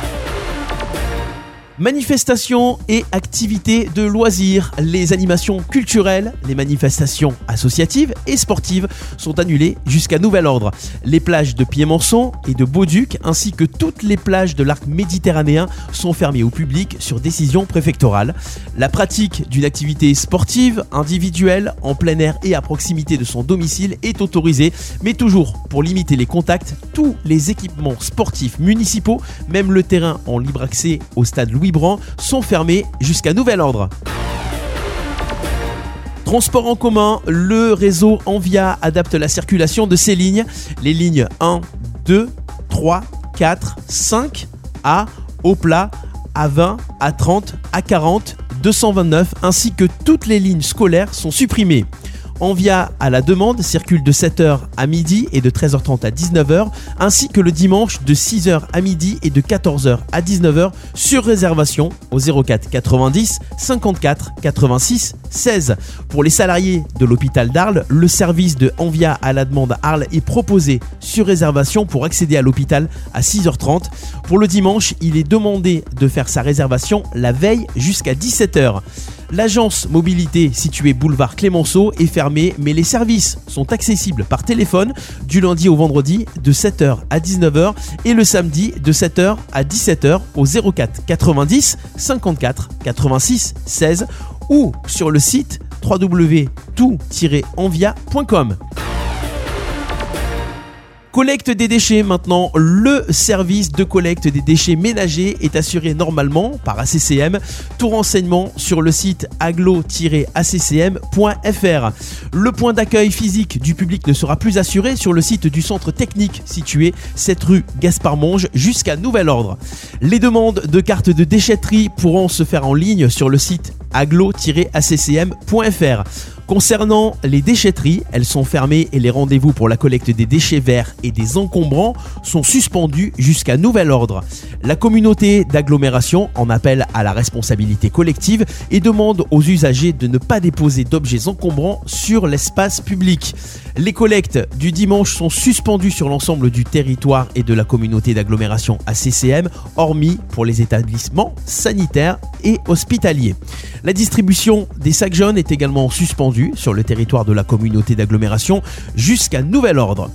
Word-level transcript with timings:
Manifestations 1.78 2.80
et 2.88 3.04
activités 3.12 3.90
de 3.94 4.02
loisirs, 4.02 4.72
les 4.80 5.12
animations 5.12 5.58
culturelles, 5.62 6.32
les 6.48 6.56
manifestations 6.56 7.34
associatives 7.50 8.14
et 8.28 8.38
sportives 8.38 8.88
sont 9.18 9.40
annulées 9.42 9.78
jusqu'à 9.86 10.18
nouvel 10.18 10.46
ordre. 10.46 10.72
Les 11.04 11.20
plages 11.20 11.54
de 11.54 11.66
Piémonçon 11.66 12.32
et 12.48 12.54
de 12.54 12.64
Beauduc 12.64 13.18
ainsi 13.26 13.52
que 13.52 13.66
toutes 13.66 14.04
les 14.04 14.16
plages 14.16 14.56
de 14.56 14.64
l'arc 14.64 14.88
méditerranéen 14.88 15.68
sont 15.92 16.14
fermées 16.14 16.44
au 16.44 16.50
public 16.50 16.96
sur 17.00 17.20
décision 17.20 17.66
préfectorale. 17.66 18.36
La 18.78 18.88
pratique 18.88 19.50
d'une 19.50 19.66
activité 19.66 20.14
sportive, 20.14 20.86
individuelle, 20.94 21.74
en 21.82 21.94
plein 21.94 22.20
air 22.20 22.38
et 22.42 22.56
à 22.56 22.62
proximité 22.62 23.18
de 23.18 23.26
son 23.26 23.44
domicile 23.44 23.98
est 24.02 24.22
autorisée, 24.22 24.72
mais 25.04 25.14
toujours 25.14 25.62
pour 25.70 25.84
limiter 25.84 26.16
les 26.16 26.26
contacts, 26.26 26.76
tous 26.94 27.18
les 27.26 27.52
équipements 27.52 28.00
sportifs 28.00 28.60
municipaux, 28.60 29.20
même 29.50 29.74
le 29.74 29.84
terrain 29.84 30.22
en 30.26 30.40
libre 30.40 30.62
accès 30.62 31.00
au 31.18 31.26
stade 31.26 31.52
Louis 31.52 31.65
sont 32.18 32.42
fermés 32.42 32.86
jusqu'à 33.00 33.34
nouvel 33.34 33.62
ordre. 33.62 33.90
Transport 36.26 36.68
en 36.68 36.76
commun, 36.76 37.22
le 37.28 37.74
réseau 37.74 38.20
Envia 38.26 38.80
adapte 38.82 39.14
la 39.14 39.28
circulation 39.28 39.86
de 39.86 39.96
ces 39.96 40.16
lignes. 40.16 40.46
Les 40.82 40.94
lignes 40.94 41.28
1, 41.40 41.62
2, 42.06 42.30
3, 42.70 43.04
4, 43.38 43.76
5, 43.88 44.48
A, 44.84 45.06
au 45.44 45.56
plat, 45.56 45.92
A20, 46.36 46.78
A30, 47.00 47.54
A40, 47.74 48.36
229 48.64 49.36
ainsi 49.44 49.72
que 49.72 49.86
toutes 50.04 50.26
les 50.26 50.40
lignes 50.40 50.62
scolaires 50.62 51.14
sont 51.14 51.32
supprimées. 51.32 51.86
Envia 52.42 52.92
à 53.00 53.10
la 53.10 53.22
demande 53.22 53.62
circule 53.62 54.04
de 54.04 54.12
7h 54.12 54.60
à 54.76 54.88
midi 54.88 55.28
et 55.32 55.40
de 55.40 55.50
13h30 55.50 56.06
à 56.06 56.12
19h, 56.12 56.68
ainsi 57.00 57.30
que 57.30 57.40
le 57.40 57.52
dimanche 57.52 58.04
de 58.04 58.14
6h 58.14 58.64
à 58.74 58.82
midi 58.82 59.18
et 59.24 59.30
de 59.30 59.40
14h 59.40 60.00
à 60.12 60.22
19h 60.22 60.72
sur 60.94 61.24
réservation 61.24 61.90
au 62.12 62.20
04 62.20 62.70
90 62.70 63.40
54 63.58 64.32
86 64.42 65.16
16. 65.30 65.76
Pour 66.10 66.24
les 66.24 66.30
salariés 66.30 66.84
de 67.00 67.06
l'hôpital 67.06 67.52
d'Arles, 67.52 67.86
le 67.88 68.08
service 68.08 68.58
de 68.58 68.72
Envia 68.78 69.14
à 69.22 69.32
la 69.32 69.46
demande 69.46 69.78
Arles 69.82 70.06
est 70.12 70.22
proposé 70.22 70.82
sur 71.00 71.26
réservation 71.26 71.86
pour 71.86 72.04
accéder 72.04 72.36
à 72.36 72.42
l'hôpital 72.42 72.90
à 73.14 73.22
6h30. 73.22 73.84
Pour 74.24 74.40
le 74.40 74.48
dimanche, 74.48 74.94
il 75.00 75.16
est 75.16 75.28
demandé 75.28 75.86
de 75.98 76.08
faire 76.10 76.28
sa 76.28 76.42
réservation 76.42 77.04
la 77.14 77.32
veille 77.32 77.66
jusqu'à 77.78 78.14
17h. 78.14 78.82
L'agence 79.32 79.90
mobilité 79.90 80.52
située 80.54 80.94
boulevard 80.94 81.36
Clémenceau 81.36 81.92
est 82.00 82.06
fermée, 82.06 82.54
mais 82.58 82.74
les 82.74 82.84
services 82.84 83.40
sont 83.48 83.72
accessibles 83.72 84.24
par 84.24 84.44
téléphone 84.44 84.94
du 85.28 85.42
lundi 85.42 85.68
au 85.70 85.76
vendredi 85.76 86.26
de 86.42 86.54
7h 86.54 86.98
à 87.10 87.20
19h 87.20 87.74
et 88.06 88.14
le 88.14 88.24
samedi 88.24 88.72
de 88.72 88.94
7h 88.94 89.38
à 89.52 89.64
17h 89.64 90.22
au 90.36 90.46
04 90.72 91.06
90 91.06 91.78
54 91.96 92.70
86 92.84 93.54
16 93.66 94.08
ou 94.50 94.72
sur 94.88 95.12
le 95.12 95.20
site 95.20 95.60
www.tout-envia.com. 95.84 98.58
Collecte 101.16 101.50
des 101.50 101.70
déchets 101.70 102.04
maintenant, 102.04 102.52
le 102.56 103.06
service 103.10 103.72
de 103.72 103.86
collecte 103.86 104.28
des 104.28 104.42
déchets 104.42 104.76
ménagers 104.76 105.38
est 105.40 105.56
assuré 105.56 105.94
normalement 105.94 106.60
par 106.66 106.78
ACCM. 106.78 107.40
Tout 107.78 107.88
renseignement 107.88 108.52
sur 108.58 108.82
le 108.82 108.92
site 108.92 109.26
aglo-accm.fr. 109.40 111.92
Le 112.34 112.52
point 112.52 112.74
d'accueil 112.74 113.12
physique 113.12 113.62
du 113.62 113.76
public 113.76 114.06
ne 114.08 114.12
sera 114.12 114.36
plus 114.36 114.58
assuré 114.58 114.98
sur 114.98 115.14
le 115.14 115.22
site 115.22 115.48
du 115.48 115.62
centre 115.62 115.92
technique 115.92 116.42
situé 116.44 116.94
7 117.16 117.44
rue 117.46 117.64
Gaspard 117.80 118.18
Monge 118.18 118.50
jusqu'à 118.54 118.98
nouvel 118.98 119.30
ordre. 119.30 119.58
Les 120.02 120.20
demandes 120.20 120.64
de 120.68 120.82
cartes 120.82 121.12
de 121.12 121.24
déchetterie 121.24 121.88
pourront 121.96 122.28
se 122.28 122.44
faire 122.44 122.68
en 122.68 122.74
ligne 122.74 123.08
sur 123.08 123.30
le 123.30 123.38
site 123.38 123.72
aglo-accm.fr. 123.94 126.04
Concernant 126.48 127.18
les 127.24 127.42
déchetteries, 127.42 128.04
elles 128.12 128.24
sont 128.24 128.44
fermées 128.44 128.88
et 128.92 129.00
les 129.00 129.10
rendez-vous 129.10 129.52
pour 129.52 129.68
la 129.68 129.78
collecte 129.78 130.12
des 130.12 130.28
déchets 130.28 130.60
verts 130.60 130.96
et 131.02 131.12
des 131.12 131.38
encombrants 131.38 131.96
sont 132.22 132.44
suspendus 132.44 133.14
jusqu'à 133.18 133.58
nouvel 133.58 133.90
ordre. 133.90 134.24
La 134.62 134.76
communauté 134.76 135.44
d'agglomération 135.44 136.30
en 136.36 136.52
appelle 136.52 136.86
à 136.94 137.02
la 137.02 137.14
responsabilité 137.14 137.90
collective 137.90 138.46
et 138.70 138.80
demande 138.80 139.26
aux 139.32 139.42
usagers 139.42 139.92
de 139.92 140.06
ne 140.06 140.20
pas 140.20 140.40
déposer 140.40 140.84
d'objets 140.84 141.28
encombrants 141.28 141.82
sur 141.88 142.28
l'espace 142.28 142.80
public. 142.80 143.34
Les 143.76 143.92
collectes 143.92 144.40
du 144.58 144.72
dimanche 144.72 145.16
sont 145.16 145.32
suspendues 145.32 145.92
sur 145.92 146.10
l'ensemble 146.10 146.52
du 146.52 146.64
territoire 146.64 147.28
et 147.34 147.42
de 147.42 147.56
la 147.56 147.64
communauté 147.64 148.14
d'agglomération 148.14 148.78
ACCM, 148.86 149.50
hormis 149.78 150.20
pour 150.30 150.46
les 150.46 150.62
établissements 150.62 151.34
sanitaires 151.46 152.20
et 152.44 152.60
hospitaliers. 152.68 153.36
La 153.84 153.94
distribution 153.94 154.68
des 154.80 154.94
sacs 154.94 155.14
jaunes 155.14 155.38
est 155.38 155.52
également 155.52 155.90
suspendue 155.90 156.35
sur 156.56 156.74
le 156.74 156.84
territoire 156.84 157.26
de 157.26 157.34
la 157.34 157.44
communauté 157.44 157.96
d'agglomération 157.96 158.62
jusqu'à 158.96 159.42
nouvel 159.42 159.80
ordre. 159.80 160.10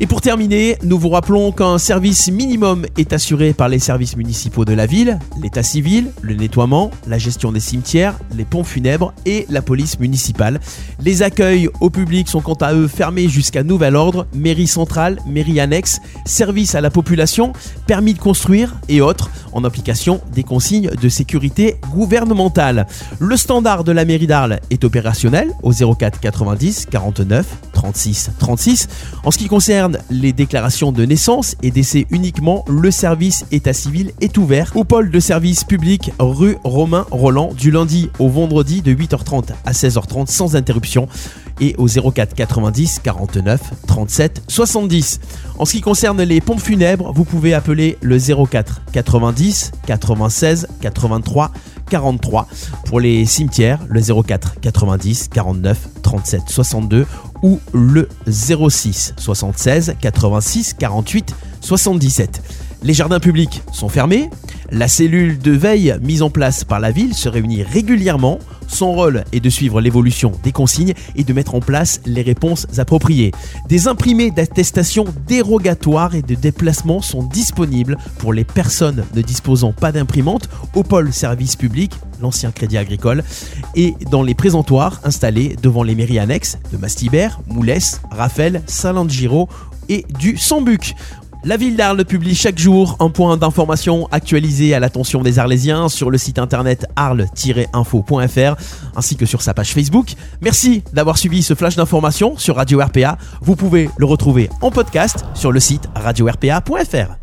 Et 0.00 0.06
pour 0.06 0.20
terminer, 0.20 0.78
nous 0.84 0.96
vous 0.96 1.08
rappelons 1.08 1.50
qu'un 1.50 1.76
service 1.76 2.30
minimum 2.30 2.86
est 2.96 3.12
assuré 3.12 3.52
par 3.52 3.68
les 3.68 3.80
services 3.80 4.16
municipaux 4.16 4.64
de 4.64 4.72
la 4.72 4.86
ville, 4.86 5.18
l'état 5.42 5.64
civil, 5.64 6.12
le 6.22 6.34
nettoiement, 6.34 6.92
la 7.08 7.18
gestion 7.18 7.50
des 7.50 7.58
cimetières, 7.58 8.14
les 8.36 8.44
ponts 8.44 8.62
funèbres 8.62 9.12
et 9.26 9.44
la 9.50 9.60
police 9.60 9.98
municipale. 9.98 10.60
Les 11.02 11.22
accueils 11.22 11.68
au 11.80 11.90
public 11.90 12.28
sont 12.28 12.40
quant 12.40 12.54
à 12.54 12.74
eux 12.74 12.86
fermés 12.86 13.28
jusqu'à 13.28 13.64
nouvel 13.64 13.96
ordre, 13.96 14.28
mairie 14.34 14.68
centrale, 14.68 15.18
mairie 15.26 15.58
annexe, 15.58 15.98
service 16.24 16.76
à 16.76 16.80
la 16.80 16.90
population, 16.90 17.52
permis 17.88 18.14
de 18.14 18.20
construire 18.20 18.76
et 18.88 19.00
autres, 19.00 19.30
en 19.52 19.64
application 19.64 20.20
des 20.32 20.44
consignes 20.44 20.90
de 20.90 21.08
sécurité 21.08 21.76
gouvernementale. 21.90 22.86
Le 23.18 23.36
standard 23.36 23.82
de 23.82 23.90
la 23.90 24.04
mairie 24.04 24.28
d'Arles 24.28 24.60
est 24.70 24.84
opérationnel 24.84 25.50
au 25.64 25.72
04 25.72 26.20
90 26.20 26.86
49 26.88 27.46
36 27.72 28.30
36. 28.38 28.88
En 29.24 29.30
ce 29.30 29.38
qui 29.38 29.46
concerne 29.46 29.87
les 30.10 30.32
déclarations 30.32 30.92
de 30.92 31.04
naissance 31.04 31.56
et 31.62 31.70
décès 31.70 32.06
uniquement, 32.10 32.64
le 32.68 32.90
service 32.90 33.46
état 33.52 33.72
civil 33.72 34.12
est 34.20 34.36
ouvert 34.36 34.72
au 34.74 34.84
pôle 34.84 35.10
de 35.10 35.20
service 35.20 35.64
public 35.64 36.12
rue 36.18 36.56
Romain 36.64 37.06
Roland 37.10 37.52
du 37.54 37.70
lundi 37.70 38.10
au 38.18 38.28
vendredi 38.28 38.82
de 38.82 38.92
8h30 38.92 39.50
à 39.64 39.72
16h30 39.72 40.26
sans 40.26 40.56
interruption 40.56 41.08
et 41.60 41.74
au 41.78 41.86
04 41.86 42.34
90 42.34 43.00
49 43.02 43.60
37 43.86 44.42
70. 44.48 45.20
En 45.58 45.64
ce 45.64 45.72
qui 45.72 45.80
concerne 45.80 46.22
les 46.22 46.40
pompes 46.40 46.60
funèbres, 46.60 47.12
vous 47.12 47.24
pouvez 47.24 47.54
appeler 47.54 47.98
le 48.00 48.18
04 48.18 48.82
90 48.92 49.72
96 49.86 50.68
83 50.80 51.50
43. 51.88 52.46
Pour 52.86 53.00
les 53.00 53.24
cimetières, 53.26 53.80
le 53.88 54.00
04 54.00 54.60
90 54.60 55.28
49 55.28 55.88
37 56.02 56.42
62 56.48 57.06
ou 57.42 57.60
le 57.72 58.08
06 58.28 59.14
76 59.16 59.96
86 60.00 60.74
48 60.74 61.34
77. 61.60 62.42
Les 62.82 62.94
jardins 62.94 63.20
publics 63.20 63.62
sont 63.72 63.88
fermés. 63.88 64.30
La 64.70 64.86
cellule 64.86 65.38
de 65.38 65.52
veille 65.52 65.96
mise 66.02 66.22
en 66.22 66.30
place 66.30 66.64
par 66.64 66.78
la 66.78 66.90
ville 66.90 67.14
se 67.14 67.28
réunit 67.28 67.62
régulièrement. 67.62 68.38
Son 68.68 68.92
rôle 68.92 69.24
est 69.32 69.40
de 69.40 69.50
suivre 69.50 69.80
l'évolution 69.80 70.32
des 70.44 70.52
consignes 70.52 70.94
et 71.16 71.24
de 71.24 71.32
mettre 71.32 71.54
en 71.54 71.60
place 71.60 72.00
les 72.06 72.22
réponses 72.22 72.66
appropriées. 72.78 73.32
Des 73.68 73.88
imprimés 73.88 74.30
d'attestation 74.30 75.04
dérogatoires 75.26 76.14
et 76.14 76.22
de 76.22 76.34
déplacement 76.34 77.02
sont 77.02 77.24
disponibles 77.24 77.96
pour 78.18 78.32
les 78.32 78.44
personnes 78.44 79.04
ne 79.14 79.22
disposant 79.22 79.72
pas 79.72 79.90
d'imprimante 79.90 80.48
au 80.74 80.82
pôle 80.82 81.12
service 81.12 81.56
public, 81.56 81.92
l'ancien 82.20 82.52
crédit 82.52 82.78
agricole, 82.78 83.24
et 83.74 83.94
dans 84.10 84.22
les 84.22 84.34
présentoirs 84.34 85.00
installés 85.04 85.56
devant 85.62 85.82
les 85.82 85.94
mairies 85.94 86.18
annexes 86.18 86.58
de 86.70 86.76
Mastibert, 86.76 87.40
Moulès, 87.48 88.00
Raphaël, 88.10 88.62
Saint-Giro 88.66 89.48
et 89.88 90.04
du 90.18 90.36
Sambuc. 90.36 90.94
La 91.48 91.56
ville 91.56 91.76
d'Arles 91.76 92.04
publie 92.04 92.34
chaque 92.34 92.58
jour 92.58 92.94
un 93.00 93.08
point 93.08 93.38
d'information 93.38 94.06
actualisé 94.12 94.74
à 94.74 94.80
l'attention 94.80 95.22
des 95.22 95.38
Arlésiens 95.38 95.88
sur 95.88 96.10
le 96.10 96.18
site 96.18 96.38
internet 96.38 96.84
arles-info.fr 96.94 98.54
ainsi 98.94 99.16
que 99.16 99.24
sur 99.24 99.40
sa 99.40 99.54
page 99.54 99.72
Facebook. 99.72 100.12
Merci 100.42 100.82
d'avoir 100.92 101.16
suivi 101.16 101.42
ce 101.42 101.54
flash 101.54 101.74
d'information 101.74 102.36
sur 102.36 102.56
Radio 102.56 102.80
RPA. 102.80 103.16
Vous 103.40 103.56
pouvez 103.56 103.88
le 103.96 104.04
retrouver 104.04 104.50
en 104.60 104.70
podcast 104.70 105.24
sur 105.32 105.50
le 105.50 105.58
site 105.58 105.88
radio-rpa.fr. 105.94 107.16